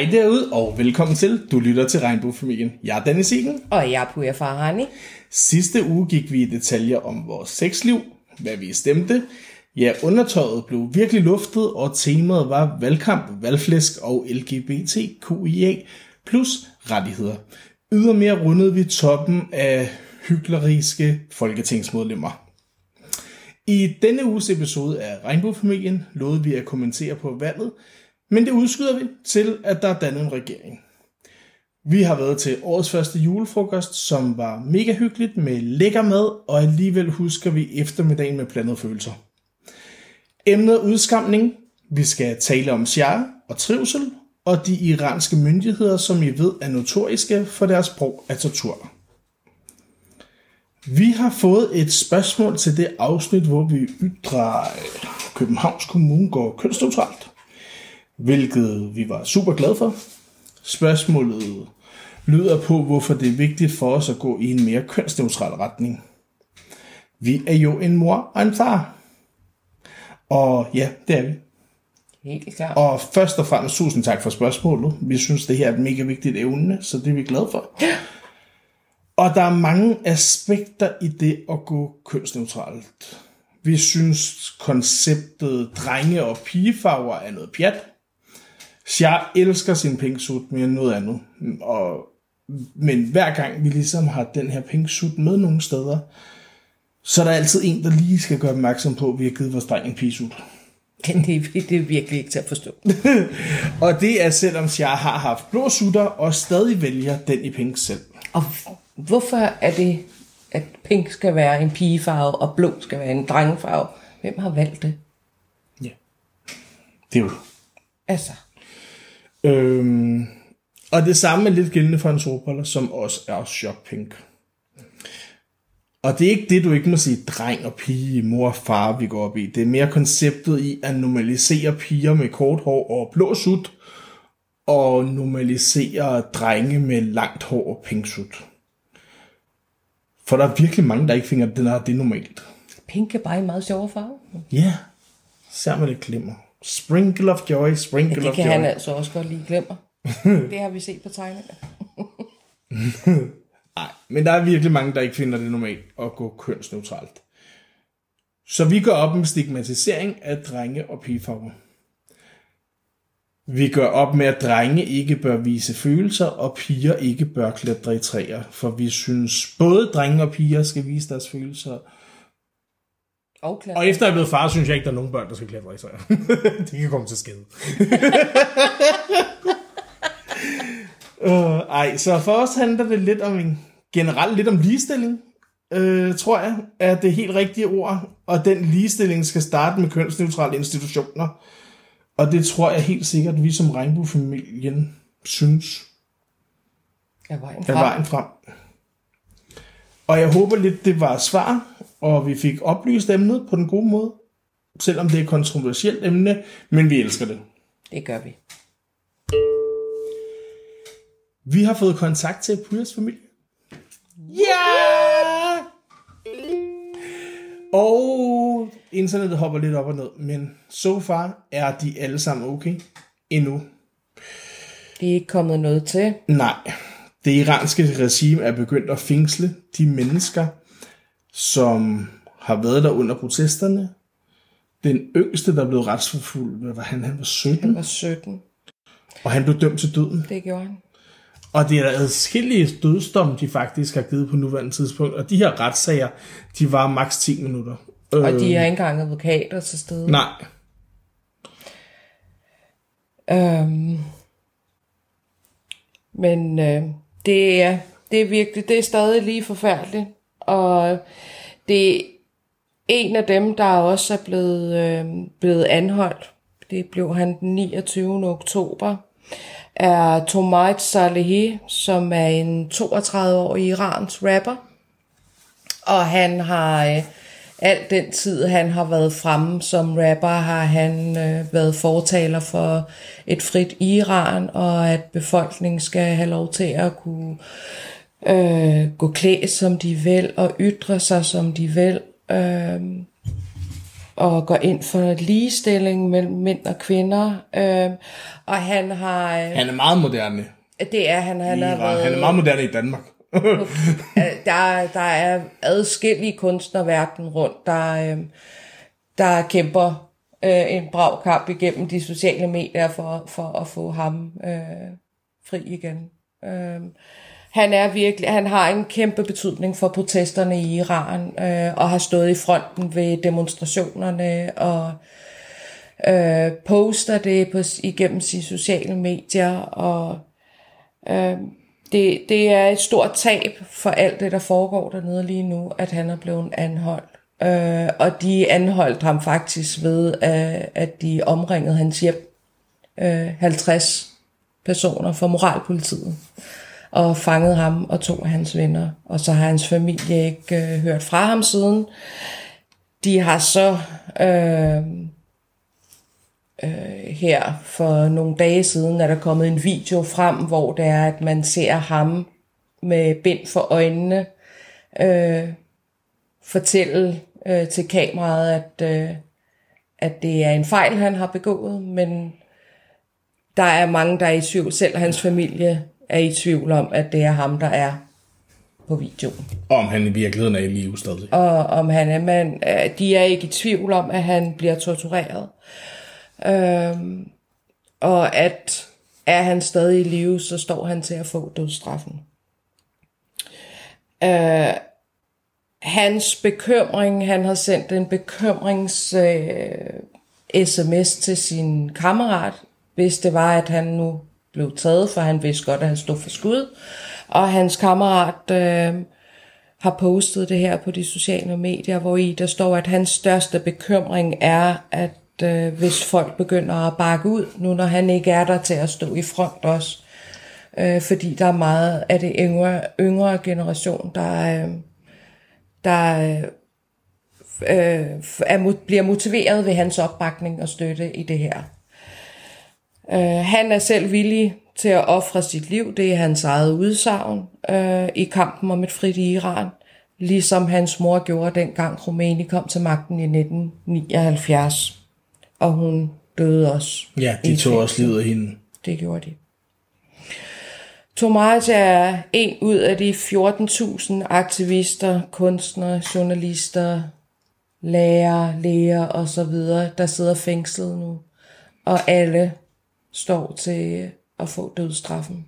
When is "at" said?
26.54-26.64, 29.64-29.82, 64.08-64.18, 81.50-81.64, 99.12-99.18, 102.38-102.48, 110.52-110.62, 130.82-130.96, 141.46-141.56, 156.00-156.12, 164.26-164.42, 228.90-228.98, 284.88-285.04, 286.64-286.96, 313.60-313.66, 335.78-335.90, 340.20-340.70, 340.74-341.02, 361.06-361.20, 368.52-369.00, 369.98-370.22, 376.92-377.12, 384.10-384.22, 388.36-388.86, 391.14-391.26, 403.58-403.68, 405.80-405.88, 412.76-412.86, 414.90-415.42, 416.74-416.96, 418.74-418.90, 434.88-435.08, 464.38-464.48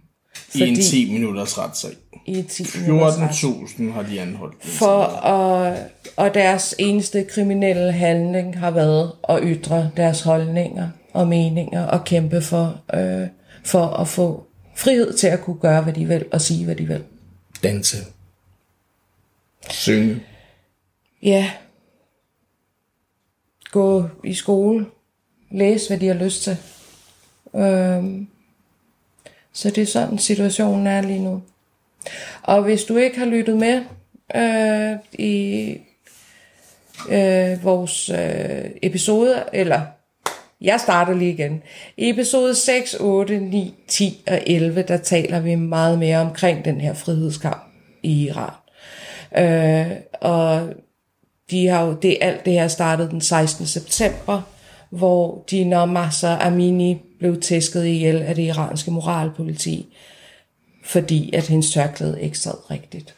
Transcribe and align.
I 0.55 0.61
en 0.61 0.77
10 0.77 1.13
minutters 1.13 1.59
retssag. 1.59 1.91
i 2.27 2.39
et 2.39 2.47
10 2.49 2.67
minutters 2.81 3.19
ret. 3.19 3.31
14.000 3.31 3.93
har 3.93 4.03
de 4.03 4.21
anholdt. 4.21 4.65
For 4.65 5.03
at, 5.05 5.89
og 6.17 6.35
deres 6.35 6.75
eneste 6.79 7.25
kriminelle 7.25 7.93
handling 7.93 8.59
har 8.59 8.71
været 8.71 9.13
at 9.29 9.41
ytre 9.43 9.91
deres 9.97 10.21
holdninger 10.21 10.89
og 11.13 11.29
meninger 11.29 11.87
og 11.87 12.05
kæmpe 12.05 12.43
for, 12.43 12.81
øh, 12.95 13.29
for 13.65 13.87
at 13.87 14.09
få 14.09 14.47
frihed 14.75 15.13
til 15.13 15.27
at 15.27 15.41
kunne 15.41 15.59
gøre, 15.61 15.83
hvad 15.83 15.93
de 15.93 16.05
vil 16.07 16.25
og 16.33 16.41
sige, 16.41 16.65
hvad 16.65 16.77
de 16.77 16.87
vil. 16.87 17.05
Danse. 17.63 17.97
Synge. 19.71 20.21
Ja. 21.23 21.51
Gå 23.71 24.09
i 24.25 24.35
skole. 24.35 24.87
Læse, 25.51 25.89
hvad 25.89 25.99
de 25.99 26.07
har 26.07 26.15
lyst 26.15 26.43
til. 26.43 26.57
Øhm, 27.57 28.29
så 29.53 29.71
det 29.71 29.83
er 29.83 29.87
sådan, 29.87 30.19
situationen 30.19 30.87
er 30.87 31.01
lige 31.01 31.25
nu. 31.25 31.43
Og 32.43 32.63
hvis 32.63 32.85
du 32.85 32.97
ikke 32.97 33.19
har 33.19 33.27
lyttet 33.27 33.57
med 33.57 33.83
øh, 34.35 34.99
i 35.13 35.77
øh, 37.11 37.65
vores 37.65 38.11
øh, 38.11 38.71
episoder, 38.83 39.43
eller 39.53 39.81
jeg 40.61 40.81
starter 40.81 41.15
lige 41.15 41.33
igen. 41.33 41.63
I 41.97 42.11
episode 42.11 42.55
6, 42.55 42.95
8, 43.01 43.41
9, 43.41 43.75
10 43.89 44.23
og 44.27 44.43
11, 44.47 44.83
der 44.83 44.97
taler 44.97 45.41
vi 45.41 45.55
meget 45.55 45.99
mere 45.99 46.19
omkring 46.19 46.65
den 46.65 46.81
her 46.81 46.95
frihedskamp 46.95 47.63
i 48.03 48.25
Iran. 48.25 48.53
Øh, 49.39 49.97
og 50.21 50.75
de 51.51 51.67
har 51.67 51.87
jo, 51.87 51.93
det, 51.93 52.19
alt 52.21 52.45
det 52.45 52.53
her 52.53 52.69
startede 52.69 53.11
den 53.11 53.21
16. 53.21 53.67
september, 53.67 54.43
hvor 54.91 55.45
Dina 55.51 55.85
Massa 55.85 56.37
Amini 56.41 57.03
blev 57.23 57.41
tæsket 57.41 57.87
ihjel 57.87 58.23
af 58.23 58.35
det 58.35 58.43
iranske 58.43 58.91
moralpoliti, 58.91 59.97
fordi 60.85 61.33
at 61.35 61.47
hendes 61.49 61.73
tørklæde 61.73 62.23
ikke 62.23 62.39
sad 62.39 62.71
rigtigt. 62.71 63.15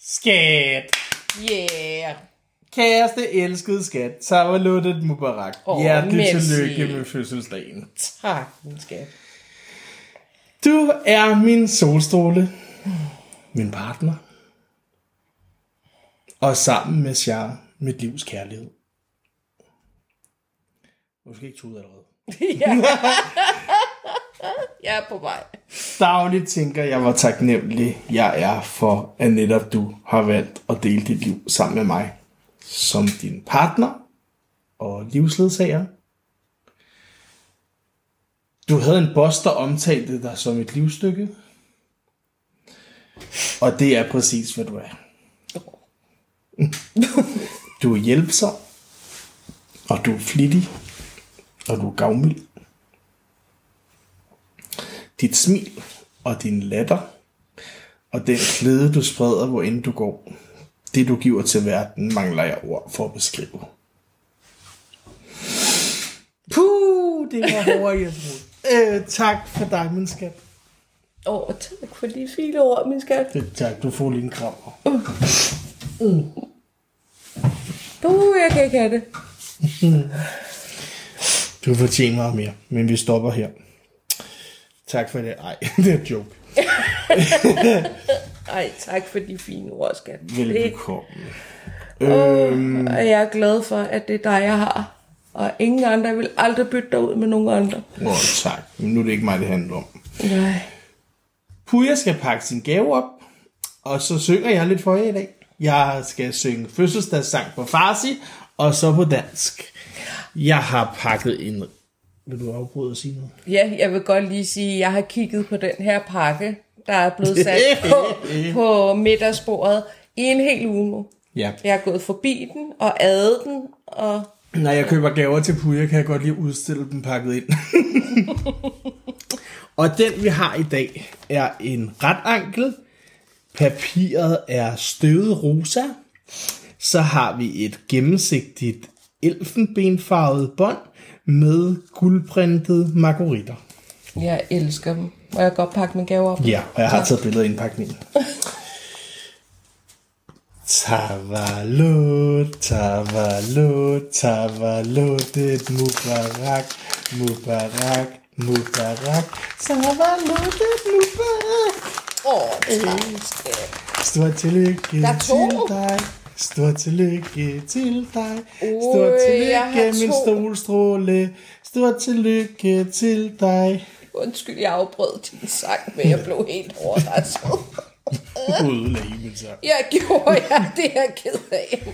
Skat. 0.00 0.90
Yeah! 1.50 2.14
Kæreste 2.72 3.32
elskede 3.32 3.84
skat. 3.84 4.24
Savaluttet 4.24 5.02
Mubarak. 5.04 5.56
Åh, 5.66 5.82
Hjertelig 5.82 6.16
merci. 6.16 6.48
tillykke 6.48 6.96
med 6.96 7.04
fødselsdagen. 7.04 7.88
Tak, 8.22 8.46
min 8.62 8.80
skat. 8.80 9.08
Du 10.64 10.92
er 11.06 11.34
min 11.34 11.68
solstråle. 11.68 12.50
Min 13.52 13.70
partner. 13.70 14.14
Og 16.40 16.56
sammen 16.56 17.02
med 17.02 17.14
Char, 17.14 17.63
mit 17.84 18.00
livs 18.00 18.22
kærlighed. 18.22 18.70
Skal 21.34 21.48
ikke 21.48 21.58
tude 21.58 21.76
allerede. 21.78 22.04
Jeg 24.84 24.96
er 24.96 25.08
på 25.08 25.18
vej. 25.18 25.44
Dagligt 25.98 26.48
tænker 26.48 26.84
jeg, 26.84 27.00
hvor 27.00 27.12
taknemmelig 27.12 28.02
jeg 28.10 28.42
er 28.42 28.62
for, 28.62 29.14
at 29.18 29.32
netop 29.32 29.72
du 29.72 29.94
har 30.06 30.22
valgt 30.22 30.62
at 30.68 30.82
dele 30.82 31.06
dit 31.06 31.18
liv 31.18 31.48
sammen 31.48 31.76
med 31.76 31.84
mig. 31.84 32.18
Som 32.60 33.08
din 33.08 33.42
partner 33.46 33.92
og 34.78 35.04
livsledsager. 35.04 35.86
Du 38.68 38.78
havde 38.78 38.98
en 38.98 39.14
boss, 39.14 39.42
der 39.42 39.50
omtalte 39.50 40.22
dig 40.22 40.38
som 40.38 40.60
et 40.60 40.74
livsstykke. 40.74 41.28
Og 43.60 43.78
det 43.78 43.96
er 43.96 44.10
præcis, 44.10 44.54
hvad 44.54 44.64
du 44.64 44.76
er. 44.76 44.98
Du 47.84 47.94
er 47.94 47.98
hjælpsom, 47.98 48.54
og 49.90 50.04
du 50.04 50.14
er 50.14 50.18
flittig, 50.18 50.68
og 51.68 51.76
du 51.76 51.90
er 51.90 51.94
gavmild. 51.94 52.42
Dit 55.20 55.36
smil 55.36 55.82
og 56.24 56.42
din 56.42 56.62
latter 56.62 56.98
Og 58.10 58.26
den 58.26 58.38
glæde, 58.60 58.92
du 58.92 59.02
spreder, 59.02 59.46
hvor 59.46 59.62
end 59.62 59.82
du 59.82 59.90
går, 59.90 60.32
det 60.94 61.08
du 61.08 61.16
giver 61.16 61.42
til 61.42 61.64
verden, 61.64 62.14
mangler 62.14 62.44
jeg 62.44 62.58
ord 62.64 62.90
for 62.90 63.04
at 63.04 63.12
beskrive. 63.12 63.60
Puh, 66.54 67.30
det 67.30 67.40
var 67.40 67.62
hårdere, 67.62 68.00
jeg 68.00 68.12
troede. 68.12 68.96
Øh, 68.96 69.06
tak 69.06 69.48
for 69.48 69.64
dig, 69.64 69.90
min 69.92 70.06
skat. 70.06 70.32
Åh, 71.26 71.48
oh, 71.48 71.54
tak 71.54 71.96
for 71.96 72.06
de 72.06 72.28
fine 72.36 72.62
ord, 72.62 72.88
min 72.88 73.00
skat. 73.00 73.26
Det, 73.32 73.52
tak, 73.54 73.82
du 73.82 73.90
får 73.90 74.10
lige 74.10 74.22
en 74.22 74.30
kram. 74.30 74.54
Uh, 76.00 76.43
jeg 78.10 78.50
kan 78.50 78.64
ikke 78.64 78.78
have 78.78 78.90
det. 78.90 79.02
Du 81.66 81.74
fortjener 81.74 82.16
meget 82.16 82.34
mere, 82.34 82.52
men 82.68 82.88
vi 82.88 82.96
stopper 82.96 83.30
her. 83.30 83.48
Tak 84.86 85.10
for 85.10 85.18
det. 85.18 85.34
Ej, 85.38 85.56
det 85.76 85.92
er 85.92 85.98
et 85.98 86.10
joke. 86.10 86.28
Ej, 88.52 88.70
tak 88.78 89.06
for 89.06 89.18
de 89.18 89.38
fine 89.38 89.72
ord, 89.72 89.94
skat. 89.94 90.18
Velbekomme. 90.36 91.00
Øhm. 92.00 92.86
Og 92.86 93.06
jeg 93.06 93.22
er 93.22 93.30
glad 93.30 93.62
for, 93.62 93.76
at 93.76 94.08
det 94.08 94.14
er 94.14 94.30
dig, 94.30 94.42
jeg 94.42 94.58
har. 94.58 94.94
Og 95.32 95.50
ingen 95.58 95.84
andre 95.84 96.08
jeg 96.08 96.18
vil 96.18 96.30
aldrig 96.36 96.68
bytte 96.68 96.88
dig 96.92 96.98
ud 96.98 97.16
med 97.16 97.28
nogen 97.28 97.48
andre. 97.48 97.82
Oh, 98.06 98.16
tak. 98.42 98.60
Men 98.78 98.94
nu 98.94 99.00
er 99.00 99.04
det 99.04 99.12
ikke 99.12 99.24
mig, 99.24 99.38
det 99.38 99.48
handler 99.48 99.76
om. 99.76 99.84
Nej. 100.24 100.54
Puja 101.66 101.94
skal 101.94 102.14
pakke 102.14 102.44
sin 102.44 102.60
gave 102.60 102.94
op, 102.94 103.10
og 103.82 104.02
så 104.02 104.18
synger 104.18 104.50
jeg 104.50 104.66
lidt 104.66 104.82
for 104.82 104.96
jer 104.96 105.04
i 105.04 105.12
dag. 105.12 105.28
Jeg 105.60 106.02
skal 106.08 106.32
synge 106.32 106.68
fødselsdagssang 106.68 107.46
på 107.56 107.64
farsi, 107.64 108.22
og 108.56 108.74
så 108.74 108.92
på 108.92 109.04
dansk. 109.04 109.62
Jeg 110.36 110.58
har 110.58 110.96
pakket 110.98 111.46
en... 111.48 111.64
Vil 112.26 112.40
du 112.40 112.52
afbryde 112.52 112.90
og 112.90 112.96
sige 112.96 113.14
noget? 113.14 113.30
Ja, 113.46 113.70
jeg 113.78 113.92
vil 113.92 114.00
godt 114.00 114.28
lige 114.28 114.46
sige, 114.46 114.72
at 114.72 114.78
jeg 114.78 114.92
har 114.92 115.00
kigget 115.00 115.46
på 115.46 115.56
den 115.56 115.72
her 115.78 116.00
pakke, 116.08 116.56
der 116.86 116.92
er 116.92 117.10
blevet 117.10 117.38
sat 117.38 117.60
på, 117.90 118.04
på 118.52 118.94
middagsbordet 118.94 119.82
i 120.16 120.22
en 120.22 120.40
hel 120.40 120.66
uge 120.66 120.90
nu. 120.90 121.06
Ja. 121.36 121.52
Jeg 121.64 121.72
har 121.72 121.80
gået 121.90 122.02
forbi 122.02 122.50
den 122.54 122.72
og 122.80 123.02
adet 123.02 123.38
den, 123.44 123.62
og 123.86 124.22
Når 124.54 124.70
jeg 124.70 124.86
køber 124.86 125.10
gaver 125.10 125.40
til 125.40 125.56
Puja, 125.62 125.86
kan 125.86 125.98
jeg 125.98 126.06
godt 126.06 126.22
lige 126.22 126.38
udstille 126.38 126.90
dem 126.90 127.02
pakket 127.02 127.34
ind. 127.34 127.44
og 129.76 129.98
den 129.98 130.22
vi 130.22 130.28
har 130.28 130.54
i 130.54 130.62
dag 130.62 131.14
er 131.28 131.50
en 131.60 131.90
ret 132.02 132.18
ankel. 132.24 132.74
Papiret 133.58 134.38
er 134.48 134.76
støvet 134.76 135.42
rosa. 135.42 135.82
Så 136.78 137.00
har 137.00 137.36
vi 137.36 137.64
et 137.64 137.80
gennemsigtigt 137.88 138.90
elfenbenfarvet 139.22 140.50
bånd 140.56 140.78
med 141.26 141.76
guldprintede 141.94 142.90
margaritter. 142.94 143.54
jeg 144.16 144.42
elsker 144.50 144.94
dem. 144.94 145.10
Må 145.32 145.40
jeg 145.40 145.54
godt 145.54 145.74
pakke 145.74 145.98
min 145.98 146.06
gave 146.06 146.30
op? 146.30 146.46
Ja, 146.46 146.62
og 146.74 146.80
jeg 146.82 146.90
har 146.90 147.04
taget 147.04 147.22
billeder 147.22 147.44
af 147.44 147.48
indpakningen. 147.48 147.96
Tavalot, 150.68 152.46
tavalot, 152.60 154.02
tavalot, 154.12 155.36
et 155.36 155.70
mubarak, 155.70 156.64
mubarak, 157.18 158.08
mubarak, 158.36 159.24
tavalot, 159.60 160.54
et 160.54 160.82
mubarak. 160.86 161.83
Tak, 162.24 162.64
skat. 163.24 164.06
Stort 164.06 164.34
tillykke 164.34 165.00
Der 165.02 165.08
er 165.08 165.18
til 165.18 165.58
dig. 165.68 165.98
Stort 166.36 166.76
tillykke 166.76 167.62
til 167.68 168.06
dig. 168.14 168.38
Stort 168.60 169.12
tillykke, 169.26 169.92
min 170.00 170.10
to. 170.10 170.24
solstråle. 170.24 171.34
Stort 171.64 171.96
tillykke 172.02 172.84
til 172.84 173.32
dig. 173.40 173.88
Undskyld, 174.14 174.58
jeg 174.58 174.72
afbrød 174.72 175.20
din 175.30 175.48
sang, 175.48 175.80
men 175.96 176.10
jeg 176.10 176.24
blev 176.24 176.46
helt 176.48 176.74
overrasket. 176.84 177.50
Udlæg, 178.68 179.02
men 179.22 179.32
så. 179.36 179.46
Jeg 179.62 179.84
gjorde 179.90 180.42
jeg, 180.50 180.70
det 180.76 180.84
er 180.84 181.00
jeg 181.00 181.12
ked 181.16 181.40
af. 181.52 181.86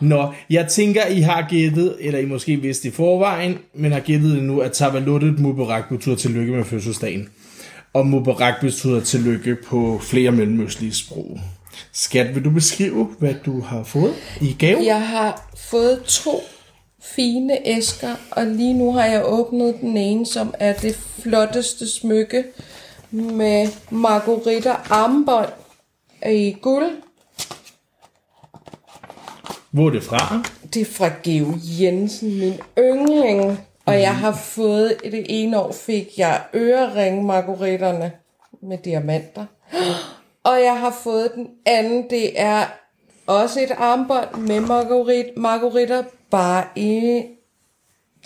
Nå, 0.00 0.32
jeg 0.50 0.68
tænker, 0.68 1.06
I 1.06 1.20
har 1.20 1.46
gættet, 1.50 1.96
eller 2.00 2.18
I 2.18 2.24
måske 2.24 2.56
vidste 2.56 2.88
i 2.88 2.90
forvejen, 2.90 3.58
men 3.74 3.92
har 3.92 4.00
gættet 4.00 4.34
det 4.36 4.42
nu, 4.42 4.60
at 4.60 4.72
Tavaluttet 4.72 5.38
Mubarak 5.38 5.88
betyder 5.88 6.16
tillykke 6.16 6.52
med 6.52 6.64
fødselsdagen. 6.64 7.28
Og 7.94 8.06
Mubarak 8.06 8.60
betyder 8.60 9.00
tillykke 9.00 9.56
på 9.66 9.98
flere 10.02 10.30
mellemøstlige 10.30 10.94
sprog. 10.94 11.40
Skat, 11.92 12.34
vil 12.34 12.44
du 12.44 12.50
beskrive, 12.50 13.04
hvad 13.18 13.34
du 13.46 13.60
har 13.60 13.82
fået 13.84 14.14
i 14.40 14.56
gave? 14.58 14.84
Jeg 14.84 15.08
har 15.08 15.50
fået 15.56 16.02
to 16.02 16.40
fine 17.02 17.68
æsker, 17.68 18.14
og 18.30 18.46
lige 18.46 18.74
nu 18.74 18.92
har 18.92 19.04
jeg 19.04 19.22
åbnet 19.24 19.76
den 19.80 19.96
ene, 19.96 20.26
som 20.26 20.54
er 20.58 20.72
det 20.72 20.96
flotteste 20.96 21.88
smykke 21.88 22.44
med 23.10 23.68
margarita 23.90 24.70
armbånd 24.90 25.52
i 26.26 26.56
guld. 26.62 26.90
Hvor 29.70 29.86
er 29.86 29.90
det 29.90 30.02
fra? 30.02 30.42
Det 30.74 30.82
er 30.82 30.92
fra 30.92 31.10
Geo 31.22 31.54
Jensen, 31.80 32.38
min 32.38 32.54
yndling. 32.78 33.58
Og 33.86 34.00
jeg 34.00 34.16
har 34.16 34.32
fået, 34.32 34.96
det 35.04 35.26
ene 35.28 35.60
år 35.60 35.72
fik 35.72 36.18
jeg 36.18 36.42
ørering 36.54 37.24
margaritterne 37.24 38.12
med 38.62 38.78
diamanter. 38.78 39.46
Og 40.44 40.60
jeg 40.64 40.80
har 40.80 41.00
fået 41.02 41.32
den 41.34 41.48
anden, 41.66 42.10
det 42.10 42.40
er 42.40 42.64
også 43.26 43.60
et 43.60 43.70
armbånd 43.70 44.36
med 44.36 44.60
margarit, 44.60 45.26
margaritter, 45.36 46.02
bare 46.30 46.64
i 46.76 47.22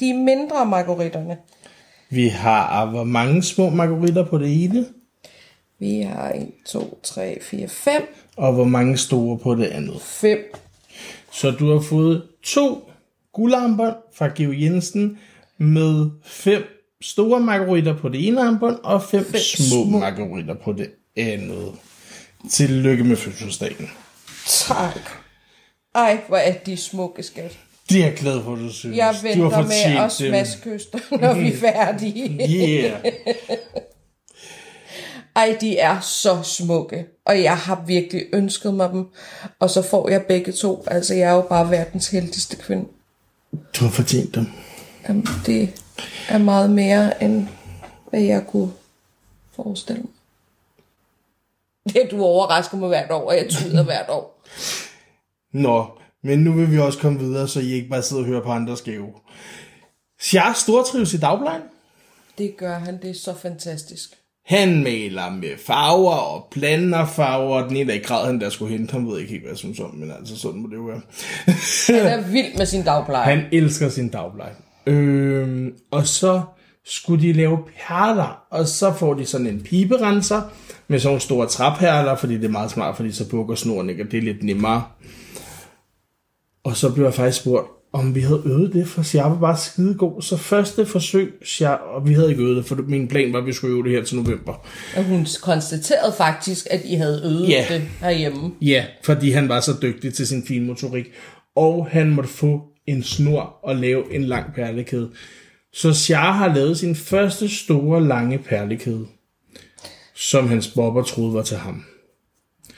de 0.01 0.15
mindre 0.15 0.67
margaritterne. 0.67 1.39
Vi 2.11 2.29
har 2.29 2.87
hvor 2.87 3.05
mange 3.05 3.43
små 3.43 3.71
margaritter 3.71 4.25
på 4.25 4.39
det 4.39 4.65
ene, 4.65 4.87
Vi 5.79 6.01
har 6.01 6.33
1, 6.33 6.53
2, 6.67 6.99
3, 7.03 7.39
4, 7.43 7.69
5. 7.69 8.03
og 8.37 8.53
hvor 8.53 8.65
mange 8.65 8.97
store 8.97 9.39
på 9.39 9.55
det 9.55 9.67
andet. 9.67 10.01
5. 10.03 10.39
Så 11.33 11.51
du 11.51 11.73
har 11.73 11.81
fået 11.81 12.23
to 12.43 12.91
guldarmbånd 13.33 13.97
fra 14.15 14.29
Geo 14.29 14.53
Jensen 14.53 15.19
med 15.59 16.11
fem 16.25 16.63
store 17.03 17.41
margaritter 17.41 17.97
på 17.97 18.09
det 18.09 18.27
ene 18.29 18.41
armbånd 18.41 18.79
og 18.83 19.03
fem, 19.03 19.25
fem 19.25 19.41
små, 19.41 19.85
små. 19.85 19.99
margaritter 19.99 20.55
på 20.55 20.73
det 20.73 20.91
andet. 21.17 21.73
Tillykke 22.51 23.05
med 23.05 23.17
fødselsdagen. 23.17 23.91
Tak. 24.47 25.01
Ej, 25.95 26.21
hvor 26.29 26.37
er 26.37 26.53
de 26.53 26.77
smukke, 26.77 27.23
skat. 27.23 27.59
Det 27.89 28.01
er 28.01 28.05
jeg 28.05 28.15
glad 28.17 28.43
for, 28.43 28.55
du 28.55 28.73
synes. 28.73 28.97
Jeg 28.97 29.15
du 29.37 29.43
har 29.49 29.63
venter 29.63 29.89
med 29.97 30.05
at 30.05 30.13
smaske 30.13 30.63
kyster, 30.63 30.99
når 31.21 31.35
vi 31.35 31.53
er 31.53 31.57
færdige. 31.73 32.49
Yeah. 32.51 33.01
Ej, 35.37 35.57
de 35.61 35.79
er 35.79 36.01
så 36.01 36.43
smukke, 36.43 37.07
og 37.27 37.43
jeg 37.43 37.57
har 37.59 37.85
virkelig 37.87 38.25
ønsket 38.33 38.75
mig 38.75 38.91
dem. 38.93 39.05
Og 39.59 39.71
så 39.71 39.83
får 39.83 40.09
jeg 40.09 40.23
begge 40.23 40.53
to. 40.53 40.85
Altså, 40.87 41.15
jeg 41.15 41.31
er 41.31 41.35
jo 41.35 41.41
bare 41.41 41.71
verdens 41.71 42.09
heldigste 42.09 42.57
kvinde. 42.57 42.85
Du 43.53 43.85
har 43.85 43.91
fortjent 43.91 44.35
dem. 44.35 44.47
Jamen, 45.09 45.27
det 45.47 45.83
er 46.29 46.39
meget 46.39 46.71
mere, 46.71 47.23
end 47.23 47.49
hvad 48.11 48.21
jeg 48.21 48.47
kunne 48.47 48.71
forestille 49.57 50.03
mig. 50.03 50.13
Det 51.95 52.11
du 52.11 52.23
overrasker 52.23 52.77
mig 52.77 52.89
hvert 52.89 53.11
år, 53.11 53.29
og 53.29 53.37
jeg 53.37 53.47
tyder 53.51 53.85
hvert 53.91 54.09
år. 54.09 54.43
Nå, 55.53 55.87
men 56.23 56.39
nu 56.39 56.53
vil 56.53 56.71
vi 56.73 56.79
også 56.79 56.99
komme 56.99 57.19
videre, 57.19 57.49
så 57.49 57.61
I 57.61 57.73
ikke 57.73 57.89
bare 57.89 58.03
sidder 58.03 58.23
og 58.23 58.29
hører 58.29 58.43
på 58.43 58.53
andres 58.53 58.83
gave. 58.83 59.09
Sjærs 60.21 60.57
stortrives 60.59 61.15
i 61.15 61.19
dagplejen. 61.19 61.63
Det 62.39 62.57
gør 62.57 62.79
han, 62.79 63.03
det 63.03 63.11
er 63.11 63.15
så 63.15 63.35
fantastisk. 63.35 64.11
Han 64.47 64.83
maler 64.83 65.31
med 65.31 65.59
farver 65.59 66.15
og 66.15 66.49
blander 66.51 67.07
farver. 67.07 67.69
Den 67.69 67.77
ene 67.77 67.93
dag 67.93 68.03
græd 68.05 68.27
han, 68.27 68.41
der 68.41 68.51
skulle 68.51 68.79
hente 68.79 68.93
ham. 68.93 69.11
ved 69.11 69.19
ikke 69.19 69.31
helt, 69.31 69.43
hvad 69.43 69.51
jeg 69.51 69.59
synes 69.59 69.81
om, 69.81 69.95
men 69.95 70.11
altså 70.11 70.39
sådan 70.39 70.61
må 70.61 70.69
det 70.69 70.77
jo 70.77 70.83
være. 70.83 71.01
Han 71.87 72.21
er 72.21 72.31
vild 72.31 72.59
med 72.59 72.67
sin 72.67 72.85
dagpleje. 72.85 73.37
Han 73.37 73.45
elsker 73.53 73.89
sin 73.89 74.09
dagpleje. 74.09 74.55
Øhm, 74.93 75.73
og 75.91 76.07
så 76.07 76.41
skulle 76.85 77.23
de 77.23 77.33
lave 77.33 77.59
perler, 77.89 78.43
og 78.51 78.67
så 78.69 78.93
får 78.93 79.15
de 79.15 79.25
sådan 79.27 79.47
en 79.47 79.61
piberenser 79.61 80.43
med 80.89 80.99
sådan 80.99 81.09
nogle 81.11 81.21
store 81.21 81.47
træperler, 81.47 82.17
fordi 82.17 82.35
det 82.35 82.45
er 82.45 82.49
meget 82.49 82.71
smart, 82.71 82.97
fordi 82.97 83.13
så 83.13 83.29
bukker 83.29 83.55
snoren 83.55 83.91
ikke, 83.91 84.03
og 84.05 84.11
det 84.11 84.19
er 84.19 84.23
lidt 84.23 84.43
nemmere. 84.43 84.83
Og 86.65 86.77
så 86.77 86.93
blev 86.95 87.05
jeg 87.05 87.15
faktisk 87.15 87.41
spurgt, 87.41 87.67
om 87.93 88.15
vi 88.15 88.21
havde 88.21 88.43
øvet 88.47 88.73
det, 88.73 88.89
for 88.89 89.03
Sjar 89.03 89.29
var 89.29 89.39
bare 89.41 89.57
skide 89.57 89.95
god. 89.95 90.23
Så 90.23 90.37
første 90.37 90.87
forsøg, 90.87 91.33
Sjar, 91.45 91.75
og 91.75 92.09
vi 92.09 92.15
havde 92.15 92.31
ikke 92.31 92.43
øvet 92.43 92.57
det, 92.57 92.65
for 92.67 92.77
min 92.89 93.09
plan 93.09 93.33
var, 93.33 93.39
at 93.39 93.47
vi 93.47 93.53
skulle 93.53 93.75
øve 93.75 93.85
det 93.85 93.93
her 93.93 94.05
til 94.05 94.17
november. 94.17 94.67
Og 94.97 95.05
hun 95.05 95.27
konstaterede 95.43 96.13
faktisk, 96.17 96.67
at 96.71 96.81
I 96.85 96.95
havde 96.95 97.21
øvet 97.25 97.49
Ja. 97.49 97.65
det 97.69 97.83
herhjemme. 98.01 98.51
Ja, 98.63 98.85
fordi 99.05 99.31
han 99.31 99.49
var 99.49 99.61
så 99.61 99.73
dygtig 99.83 100.15
til 100.15 100.27
sin 100.27 100.45
finmotorik. 100.47 101.07
Og 101.57 101.89
han 101.91 102.11
måtte 102.11 102.31
få 102.31 102.63
en 102.89 103.03
snor 103.03 103.59
og 103.63 103.77
lave 103.77 104.15
en 104.15 104.25
lang 104.25 104.55
perlekæde. 104.55 105.11
Så 105.73 105.93
Shah 105.93 106.35
har 106.35 106.55
lavet 106.55 106.79
sin 106.79 106.95
første 106.95 107.49
store, 107.49 108.09
lange 108.09 108.39
perlekæde, 108.39 109.07
som 110.15 110.49
hans 110.49 110.69
bobber 110.69 111.03
troede 111.03 111.35
var 111.35 111.43
til 111.43 111.57
ham. 111.57 111.85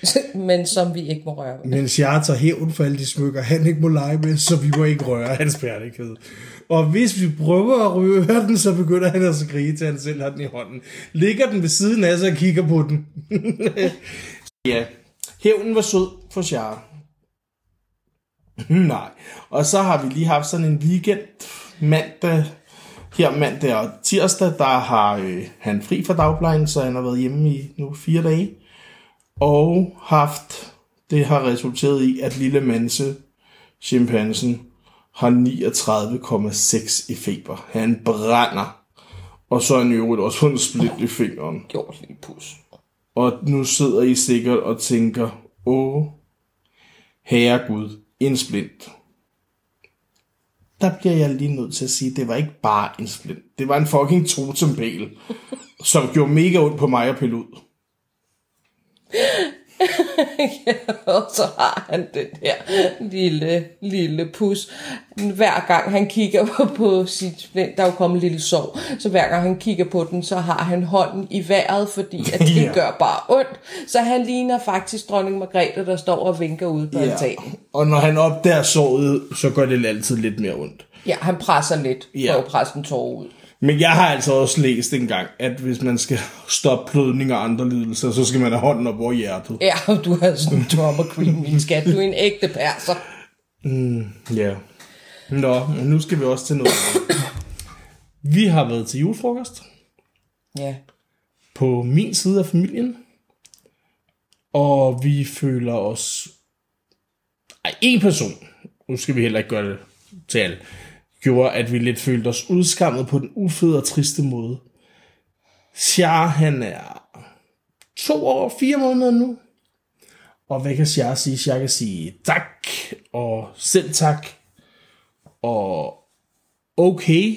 men 0.48 0.66
som 0.66 0.94
vi 0.94 1.08
ikke 1.08 1.22
må 1.24 1.34
røre 1.34 1.58
ved. 1.58 1.70
Mens 1.70 1.98
jeg 1.98 2.22
tager 2.26 2.38
hævn 2.38 2.72
for 2.72 2.84
alle 2.84 2.98
de 2.98 3.06
smykker, 3.06 3.42
han 3.42 3.66
ikke 3.66 3.80
må 3.80 3.88
lege 3.88 4.18
med, 4.18 4.36
så 4.36 4.56
vi 4.56 4.70
må 4.76 4.84
ikke 4.84 5.04
røre 5.04 5.34
hans 5.34 5.58
perlekæde. 5.58 6.16
Og 6.68 6.90
hvis 6.90 7.20
vi 7.20 7.28
prøver 7.44 7.84
at 7.84 7.94
røre 7.94 8.46
den, 8.48 8.58
så 8.58 8.74
begynder 8.74 9.08
han 9.08 9.22
at 9.22 9.34
skrige 9.34 9.76
til, 9.76 9.84
at 9.84 9.90
han 9.90 10.00
selv 10.00 10.22
har 10.22 10.30
den 10.30 10.40
i 10.40 10.44
hånden. 10.44 10.80
Ligger 11.12 11.50
den 11.50 11.62
ved 11.62 11.68
siden 11.68 12.04
af 12.04 12.18
sig 12.18 12.30
og 12.30 12.36
kigger 12.36 12.68
på 12.68 12.84
den. 12.88 13.06
ja, 14.72 14.84
hævnen 15.42 15.74
var 15.74 15.80
sød 15.80 16.06
for 16.30 16.42
Chara. 16.42 16.89
Nej. 18.94 19.10
Og 19.50 19.66
så 19.66 19.82
har 19.82 20.02
vi 20.02 20.12
lige 20.12 20.26
haft 20.26 20.46
sådan 20.46 20.66
en 20.66 20.76
weekend 20.76 21.20
mandag, 21.80 22.44
her 23.18 23.36
mandag 23.36 23.74
og 23.74 23.90
tirsdag, 24.02 24.52
der 24.58 24.78
har 24.78 25.16
øh, 25.16 25.46
han 25.58 25.82
fri 25.82 26.04
fra 26.04 26.14
dagplejen, 26.14 26.66
så 26.66 26.82
han 26.82 26.94
har 26.94 27.02
været 27.02 27.18
hjemme 27.18 27.48
i 27.48 27.74
nu 27.76 27.94
fire 27.94 28.22
dage. 28.22 28.50
Og 29.40 29.96
haft, 30.02 30.74
det 31.10 31.26
har 31.26 31.44
resulteret 31.44 32.02
i, 32.02 32.20
at 32.20 32.38
lille 32.38 32.60
Manse, 32.60 33.14
chimpansen, 33.80 34.62
har 35.14 35.30
39,6 35.30 37.12
i 37.12 37.14
feber. 37.14 37.66
Han 37.70 38.00
brænder. 38.04 38.76
Og 39.50 39.62
så 39.62 39.74
er 39.74 39.78
han 39.78 39.92
i 39.92 39.94
øvrigt 39.94 40.22
også 40.22 40.38
fået 40.38 40.52
en 40.52 40.58
split 40.58 40.92
i 40.98 41.06
fingeren. 41.06 41.64
Gjort 41.68 42.00
lige 42.00 42.18
pus. 42.22 42.56
Og 43.14 43.32
nu 43.42 43.64
sidder 43.64 44.02
I 44.02 44.14
sikkert 44.14 44.58
og 44.58 44.80
tænker, 44.80 45.30
åh, 45.66 46.04
herre 47.24 47.60
Gud, 47.68 47.99
en 48.20 48.36
splint. 48.36 48.90
Der 50.80 50.98
bliver 51.00 51.16
jeg 51.16 51.30
lige 51.30 51.56
nødt 51.56 51.74
til 51.74 51.84
at 51.84 51.90
sige, 51.90 52.10
at 52.10 52.16
det 52.16 52.28
var 52.28 52.36
ikke 52.36 52.60
bare 52.62 53.00
en 53.00 53.08
splint. 53.08 53.58
Det 53.58 53.68
var 53.68 53.76
en 53.76 53.86
fucking 53.86 54.28
totempæl, 54.28 55.10
som 55.84 56.12
gjorde 56.12 56.32
mega 56.32 56.58
ondt 56.58 56.78
på 56.78 56.86
mig 56.86 57.08
at 57.08 57.18
pille 57.18 57.36
ud 57.36 57.58
og 61.06 61.22
så 61.36 61.42
har 61.58 61.86
han 61.90 62.06
den 62.14 62.26
her 62.42 62.54
lille, 63.00 63.64
lille 63.80 64.28
pus. 64.34 64.70
Hver 65.34 65.64
gang 65.68 65.90
han 65.90 66.06
kigger 66.06 66.46
på, 66.46 66.64
på 66.64 67.06
sit 67.06 67.48
der 67.54 67.68
er 67.76 67.84
jo 67.86 67.90
kommet 67.92 68.16
en 68.16 68.20
lille 68.22 68.40
sov, 68.40 68.78
så 68.98 69.08
hver 69.08 69.28
gang 69.28 69.42
han 69.42 69.56
kigger 69.56 69.84
på 69.84 70.06
den, 70.10 70.22
så 70.22 70.36
har 70.36 70.64
han 70.64 70.82
hånden 70.82 71.26
i 71.30 71.48
vejret, 71.48 71.88
fordi 71.88 72.24
at 72.32 72.38
det 72.48 72.56
Ja. 72.56 72.70
gør 72.74 72.96
bare 72.98 73.36
ondt. 73.38 73.60
Så 73.88 73.98
han 73.98 74.22
ligner 74.26 74.58
faktisk 74.64 75.08
dronning 75.08 75.38
Margrethe, 75.38 75.86
der 75.86 75.96
står 75.96 76.16
og 76.16 76.40
vinker 76.40 76.66
ude 76.66 76.88
på 76.92 76.98
ja. 76.98 77.10
altanen. 77.10 77.54
Og 77.72 77.86
når 77.86 77.96
han 77.98 78.18
opdager 78.18 78.62
såret, 78.62 79.22
så 79.36 79.50
gør 79.50 79.66
det 79.66 79.86
altid 79.86 80.16
lidt 80.16 80.40
mere 80.40 80.54
ondt. 80.54 80.86
Ja, 81.06 81.16
han 81.20 81.36
presser 81.36 81.82
lidt 81.82 82.08
Ja. 82.14 82.34
for 82.34 82.38
at 82.38 82.44
presse 82.44 82.76
en 82.76 82.84
tår 82.84 83.14
ud. 83.14 83.26
Men 83.60 83.80
jeg 83.80 83.90
har 83.90 84.06
altså 84.06 84.32
også 84.32 84.60
læst 84.60 84.92
engang, 84.92 85.28
at 85.38 85.60
hvis 85.60 85.82
man 85.82 85.98
skal 85.98 86.18
stoppe 86.48 86.92
blødning 86.92 87.32
og 87.32 87.44
andre 87.44 87.68
lidelser, 87.68 88.12
så 88.12 88.24
skal 88.24 88.40
man 88.40 88.52
have 88.52 88.60
hånden 88.60 88.86
op 88.86 89.00
over 89.00 89.12
hjertet. 89.12 89.58
Ja, 89.60 89.74
og 89.86 90.04
du 90.04 90.12
er 90.12 90.34
sådan 90.34 90.58
en 90.58 90.78
og 90.78 91.04
Cream, 91.04 91.34
min 91.34 91.60
skat. 91.60 91.84
Du 91.84 91.90
er 91.98 92.00
en 92.00 92.14
ægte 92.14 92.48
perser. 92.48 92.94
Ja. 94.34 94.54
Nå, 95.30 95.66
men 95.66 95.86
nu 95.86 96.00
skal 96.00 96.20
vi 96.20 96.24
også 96.24 96.46
til 96.46 96.56
noget. 96.56 96.72
Vi 98.22 98.46
har 98.46 98.68
været 98.68 98.86
til 98.86 99.00
julefrokost 99.00 99.62
Ja. 100.58 100.74
på 101.54 101.82
min 101.82 102.14
side 102.14 102.38
af 102.38 102.46
familien. 102.46 102.96
Og 104.52 105.00
vi 105.04 105.24
føler 105.24 105.72
os... 105.74 106.28
Ej, 107.64 107.74
en 107.80 108.00
person, 108.00 108.32
nu 108.88 108.96
skal 108.96 109.16
vi 109.16 109.20
heller 109.20 109.38
ikke 109.38 109.50
gøre 109.50 109.70
det 109.70 109.78
til 110.28 110.38
alle, 110.38 110.58
gjorde, 111.20 111.52
at 111.52 111.72
vi 111.72 111.78
lidt 111.78 111.98
følte 111.98 112.28
os 112.28 112.50
udskammet 112.50 113.06
på 113.06 113.18
den 113.18 113.32
ufede 113.34 113.78
og 113.78 113.84
triste 113.84 114.22
måde. 114.22 114.60
Sjar, 115.74 116.26
han 116.26 116.62
er 116.62 117.02
to 117.96 118.26
år, 118.26 118.52
fire 118.60 118.76
måneder 118.76 119.10
nu. 119.10 119.38
Og 120.48 120.60
hvad 120.60 120.76
kan 120.76 120.86
Sjar 120.86 121.14
sige? 121.14 121.38
Sjar 121.38 121.58
kan 121.58 121.68
sige 121.68 122.14
tak, 122.24 122.66
og 123.12 123.48
selv 123.56 123.92
tak, 123.92 124.26
og 125.42 125.98
okay. 126.76 127.36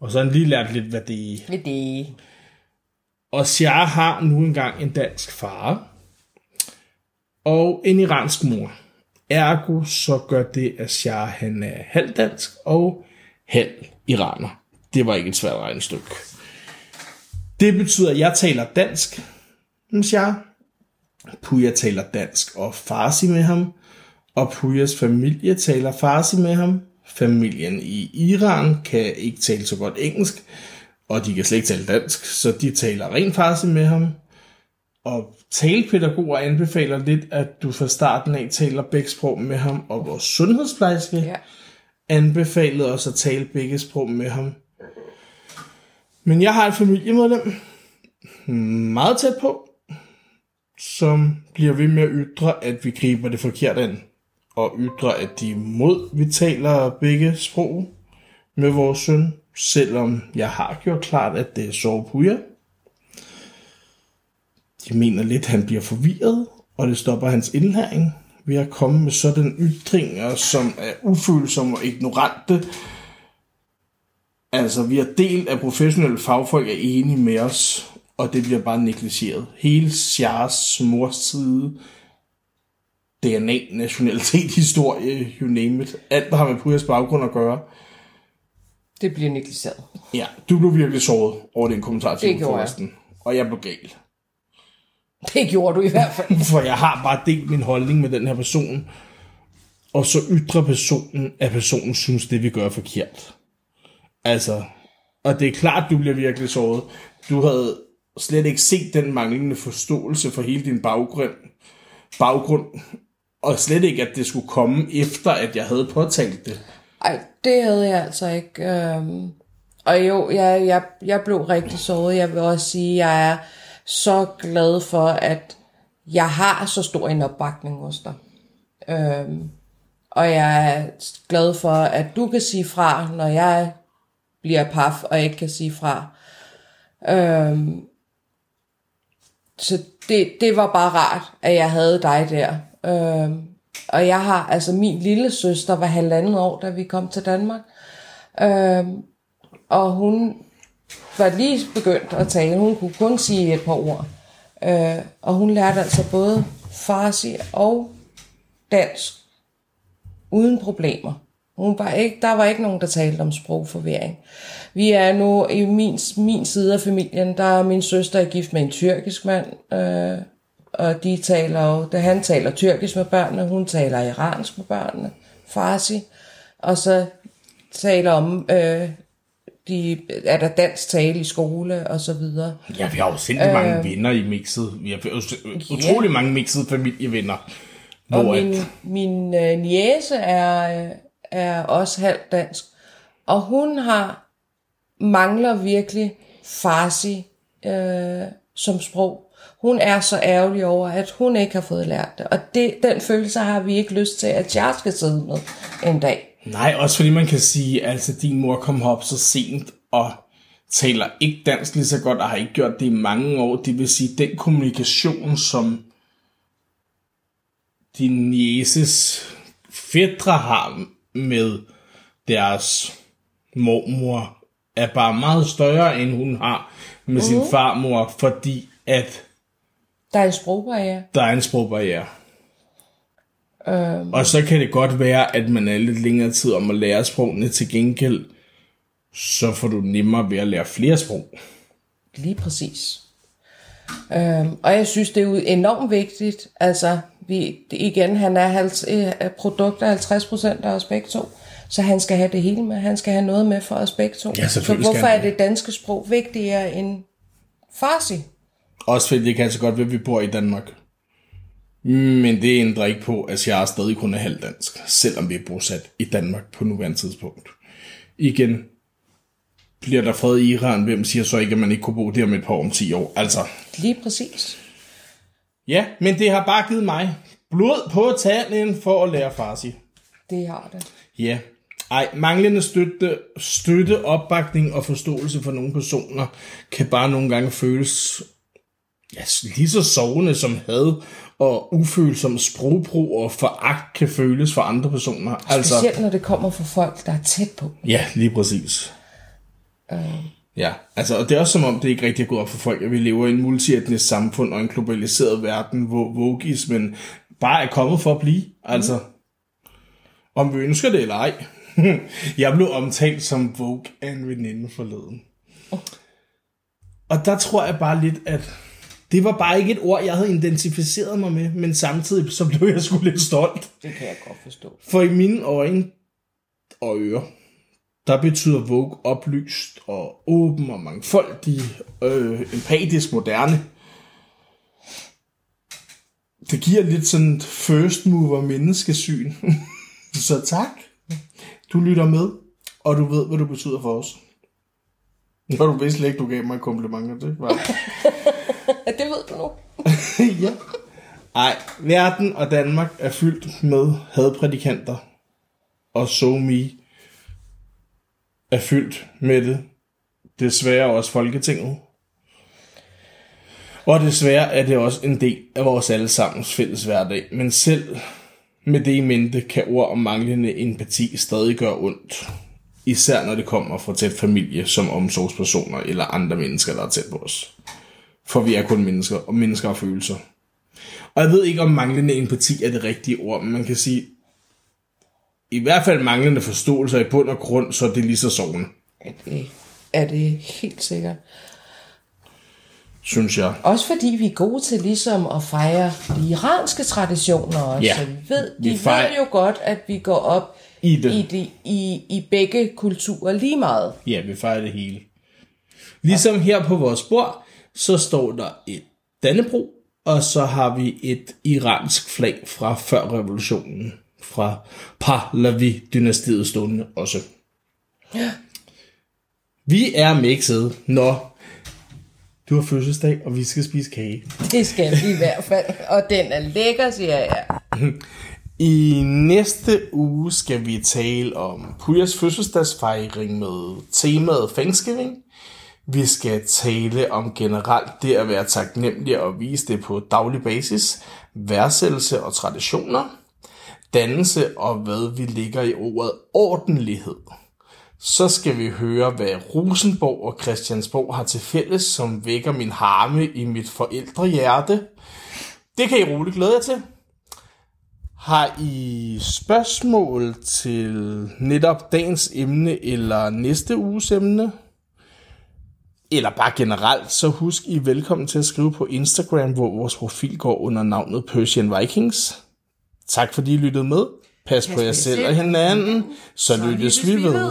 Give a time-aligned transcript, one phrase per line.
[0.00, 2.14] Og så har han lige lært lidt, hvad det Ved det.
[3.32, 5.88] og Shah har nu engang en dansk far
[7.44, 8.72] og en iransk mor.
[9.30, 13.04] Ergo så gør det, at Shah han er halvdansk og
[13.48, 14.62] halv iraner.
[14.94, 16.06] Det var ikke et svært regnestykke.
[17.60, 19.20] Det betyder, at jeg taler dansk
[19.92, 20.34] med Shah.
[21.42, 23.72] Puja taler dansk og farsi med ham.
[24.34, 26.80] Og Pujas familie taler farsi med ham.
[27.06, 30.42] Familien i Iran kan ikke tale så godt engelsk,
[31.08, 34.06] og de kan slet ikke tale dansk, så de taler rent farsi med ham.
[35.08, 40.06] Og talepædagoger anbefaler lidt, at du fra starten af taler begge sprog med ham, og
[40.06, 41.34] vores sundhedsplejerske Ja.
[42.08, 44.54] anbefalede os at tale begge sprog med ham.
[46.24, 47.52] Men jeg har et familiemedlem,
[48.92, 49.70] meget tæt på,
[50.80, 54.02] som bliver ved med at ytre, at vi griber det forkert an.
[54.56, 57.88] Og ytre, at de er imod, vi taler begge sprog
[58.56, 62.36] med vores søn, selvom jeg har gjort klart, at det er sovepuja.
[64.88, 66.46] De mener lidt, han bliver forvirret,
[66.76, 68.12] og det stopper hans indlæring
[68.44, 72.62] ved at komme med sådan ytringer, som er ufølsomme og ignorante.
[74.52, 78.82] Altså, vi har delt, at professionelle fagfolk er enige med os, og det bliver bare
[78.82, 79.46] negligeret.
[79.58, 81.78] Hele Sjars mors side,
[83.22, 85.96] DNA, nationalitet, historie, you name it.
[86.10, 87.60] Alt, der har med Pujas baggrund at gøre.
[89.00, 89.82] Det bliver negligeret.
[90.14, 92.88] Ja, du blev virkelig såret over den kommentar til Det gjorde jeg.
[93.20, 93.94] Og jeg blev gal.
[95.34, 96.38] Det gjorde du i hvert fald.
[96.50, 98.88] For jeg har bare delt min holdning med den her person.
[99.92, 103.34] Og så ytrer personen, at personen synes, det vi gør er forkert.
[104.24, 104.62] Altså,
[105.24, 106.82] og det er klart, du bliver virkelig såret.
[107.30, 107.80] Du havde
[108.18, 111.30] slet ikke set den manglende forståelse for hele din baggrund.
[112.18, 112.66] baggrund
[113.42, 116.60] og slet ikke, at det skulle komme efter, at jeg havde påtalt det.
[117.04, 118.64] Ej, det havde jeg altså ikke.
[118.64, 119.32] Øhm,
[119.84, 122.16] og jo, jeg, jeg, jeg blev rigtig såret.
[122.16, 123.36] Jeg vil også sige, at jeg er
[123.88, 125.56] så glad for, at
[126.06, 128.14] jeg har så stor en opbakning hos dig.
[128.88, 129.50] Øhm,
[130.10, 130.86] og jeg er
[131.28, 133.72] glad for, at du kan sige fra, når jeg
[134.42, 136.06] bliver paf, og ikke kan sige fra.
[137.08, 137.84] Øhm,
[139.58, 142.56] så det, det var bare rart, at jeg havde dig der.
[142.84, 143.48] Øhm,
[143.88, 147.60] og jeg har, altså min lille søster var halvandet år, da vi kom til Danmark.
[148.42, 149.04] Øhm,
[149.68, 150.36] og hun
[151.18, 152.58] var lige begyndt at tale.
[152.58, 154.06] Hun kunne kun sige et par ord.
[154.64, 157.90] Øh, og hun lærte altså både farsi og
[158.72, 159.12] dansk
[160.30, 161.12] uden problemer.
[161.56, 164.18] Hun var ikke, der var ikke nogen, der talte om sprogforvirring.
[164.74, 168.52] Vi er nu i min, min side af familien, der er min søster er gift
[168.52, 170.18] med en tyrkisk mand, øh,
[170.72, 175.10] og de taler jo, da han taler tyrkisk med børnene, hun taler iransk med børnene,
[175.46, 176.02] farsi,
[176.58, 177.06] og så
[177.72, 178.90] taler om, øh,
[179.68, 182.56] de, er der dansk tale i skole og så videre.
[182.78, 184.72] Ja, vi har jo sindssygt mange øh, venner i mixet.
[184.80, 185.22] Vi har
[185.70, 187.50] utrolig mange mixede familievenner.
[188.12, 188.66] Og min, at...
[188.82, 190.90] min øh, niece er, øh,
[191.30, 192.64] er også halvt dansk,
[193.26, 194.28] og hun har
[195.00, 197.26] mangler virkelig farsi
[197.66, 198.22] øh,
[198.54, 199.24] som sprog.
[199.62, 202.26] Hun er så ærgerlig over, at hun ikke har fået lært det.
[202.26, 205.38] Og det, den følelse har vi ikke lyst til, at jeg skal sidde med
[205.86, 206.37] en dag.
[206.50, 210.12] Nej, også fordi man kan sige, at altså, din mor kom op så sent og
[210.70, 213.56] taler ikke dansk lige så godt, og har ikke gjort det i mange år.
[213.56, 215.84] Det vil sige, den kommunikation, som
[217.98, 219.22] din nieces
[219.70, 220.84] fædre har
[221.14, 221.58] med
[222.28, 222.98] deres
[223.56, 224.38] mormor,
[224.76, 226.72] er bare meget større, end hun har
[227.06, 227.26] med uh-huh.
[227.26, 227.50] sin mhm.
[227.50, 229.22] farmor, fordi at...
[230.12, 231.02] Der er en sprogbarriere.
[231.14, 232.06] Der er en sprogbarriere.
[233.68, 234.12] Um...
[234.12, 237.04] Og så kan det godt være, at man er lidt længere tid om at lære
[237.04, 238.24] sprogene til gengæld,
[239.14, 241.28] så får du nemmere ved at lære flere sprog.
[242.16, 243.00] Lige præcis.
[244.10, 246.48] Um, og jeg synes, det er jo enormt vigtigt.
[246.60, 248.84] Altså, vi, igen, han er 50,
[249.38, 251.28] produkt af 50 procent af os begge to.
[251.68, 252.76] Så han skal have det hele med.
[252.76, 254.32] Han skal have noget med for os begge to.
[254.38, 257.02] Ja, så hvorfor er det danske sprog vigtigere end
[257.74, 258.14] farsi?
[258.86, 260.72] Også fordi det kan så godt være, at vi bor i Danmark.
[261.92, 265.90] Men det ændrer ikke på, at jeg stadig kun er halvdansk, selvom vi er bosat
[265.98, 267.48] i Danmark på nuværende tidspunkt.
[268.18, 268.64] Igen,
[269.80, 272.26] bliver der fred i Iran, hvem siger så ikke, at man ikke kunne bo der
[272.26, 273.12] med et par om 10 år?
[273.16, 273.40] Altså.
[273.78, 274.58] Lige præcis.
[275.68, 277.14] Ja, men det har bare givet mig
[277.50, 279.74] blod på tanden for at lære farsi.
[280.30, 280.92] Det har det.
[281.18, 281.38] Ja,
[281.90, 286.26] ej, manglende støtte, støtte, opbakning og forståelse for nogle personer
[286.72, 288.22] kan bare nogle gange føles
[289.16, 289.20] ja,
[289.56, 291.02] lige så sovende som had
[291.38, 295.52] og ufølsom sprogbrug og foragt kan føles for andre personer.
[295.52, 297.70] Altså, Specielt når det kommer fra folk, der er tæt på.
[297.86, 298.92] Ja, lige præcis.
[299.92, 299.98] Uh.
[300.56, 302.58] Ja, altså, og det er også som om, det ikke rigtig er gået op for
[302.58, 306.96] folk, at vi lever i en multietnisk samfund og en globaliseret verden, hvor vogismen
[307.40, 308.42] bare er kommet for at blive.
[308.64, 309.70] Altså, mm.
[310.34, 311.44] om vi ønsker det eller ej.
[312.38, 315.22] jeg blev omtalt som Vogue af en veninde forleden.
[317.08, 318.54] Og der tror jeg bare lidt, at
[319.12, 322.68] det var bare ikke et ord, jeg havde identificeret mig med, men samtidig så blev
[322.68, 323.70] jeg sgu lidt stolt.
[323.82, 324.76] Det kan jeg godt forstå.
[324.80, 325.90] For i mine øjne
[326.80, 327.22] og ører,
[328.06, 331.60] der betyder Vogue oplyst og åben og mangfoldig,
[332.02, 333.64] øh, empatisk, moderne.
[336.50, 339.32] Det giver lidt sådan first mover menneskesyn.
[340.28, 340.68] så tak.
[341.72, 342.28] Du lytter med,
[342.80, 344.16] og du ved, hvad du betyder for os.
[345.48, 347.70] Når du vidste ikke, du gav mig komplimenter, det var
[348.92, 349.50] det ved du nu.
[350.44, 350.52] ja.
[351.34, 354.96] Ej, verden og Danmark er fyldt med hadprædikanter.
[355.94, 356.70] Og so me
[358.52, 359.58] er fyldt med det.
[360.40, 361.76] Desværre også Folketinget.
[363.86, 367.28] Og desværre er det også en del af vores allesammens fælles hverdag.
[367.32, 367.96] Men selv
[368.66, 372.28] med det i mente kan ord om manglende empati stadig gøre ondt.
[372.86, 377.04] Især når det kommer fra tæt familie som omsorgspersoner eller andre mennesker, der er tæt
[377.10, 377.56] på os.
[378.28, 380.16] For vi er kun mennesker, og mennesker har følelser.
[381.14, 384.06] Og jeg ved ikke, om manglende empati er det rigtige ord, men man kan sige,
[385.50, 388.68] i hvert fald manglende forståelse i bund og grund, så er det lige så sovende.
[389.00, 389.46] Er det,
[389.92, 391.16] er det helt sikkert
[393.08, 393.54] synes jeg.
[393.62, 397.86] Også fordi vi er gode til ligesom at fejre de iranske traditioner også.
[397.86, 401.12] Ja, så vi ved, de vi ved jo godt, at vi går op i, det.
[401.12, 403.92] I, de, i, i begge kulturer lige meget.
[404.06, 405.00] Ja, vi fejrer det hele.
[406.02, 407.44] Ligesom her på vores bord,
[407.78, 408.82] så står der et
[409.22, 409.70] Dannebro,
[410.04, 414.56] og så har vi et iransk flag fra før revolutionen, fra
[415.00, 417.18] Pahlavi-dynastiet stående også.
[418.14, 418.30] Ja.
[419.66, 421.38] Vi er mixet, når
[422.48, 424.24] du har fødselsdag, og vi skal spise kage.
[424.50, 425.66] Det skal vi i hvert fald.
[425.88, 427.44] Og den er lækker, siger jeg.
[428.58, 435.16] I næste uge skal vi tale om Pujas fødselsdagsfejring med temaet Thanksgiving.
[435.92, 441.02] Vi skal tale om generelt det at være taknemmelig og vise det på daglig basis,
[441.34, 443.04] værdsættelse og traditioner,
[443.94, 447.16] dannelse og hvad vi ligger i ordet ordentlighed
[448.00, 453.26] så skal vi høre, hvad Rosenborg og Christiansborg har til fælles, som vækker min harme
[453.26, 454.86] i mit forældrehjerte.
[455.78, 456.82] Det kan I roligt glæde jer til.
[458.18, 460.92] Har I spørgsmål til
[461.40, 464.52] netop dagens emne eller næste uges emne?
[466.12, 470.38] Eller bare generelt, så husk I velkommen til at skrive på Instagram, hvor vores profil
[470.38, 472.42] går under navnet Persian Vikings.
[473.08, 474.06] Tak fordi I lyttede med.
[474.46, 477.50] Pas, Pas på jer selv og hinanden, så, så lyttes vi ved.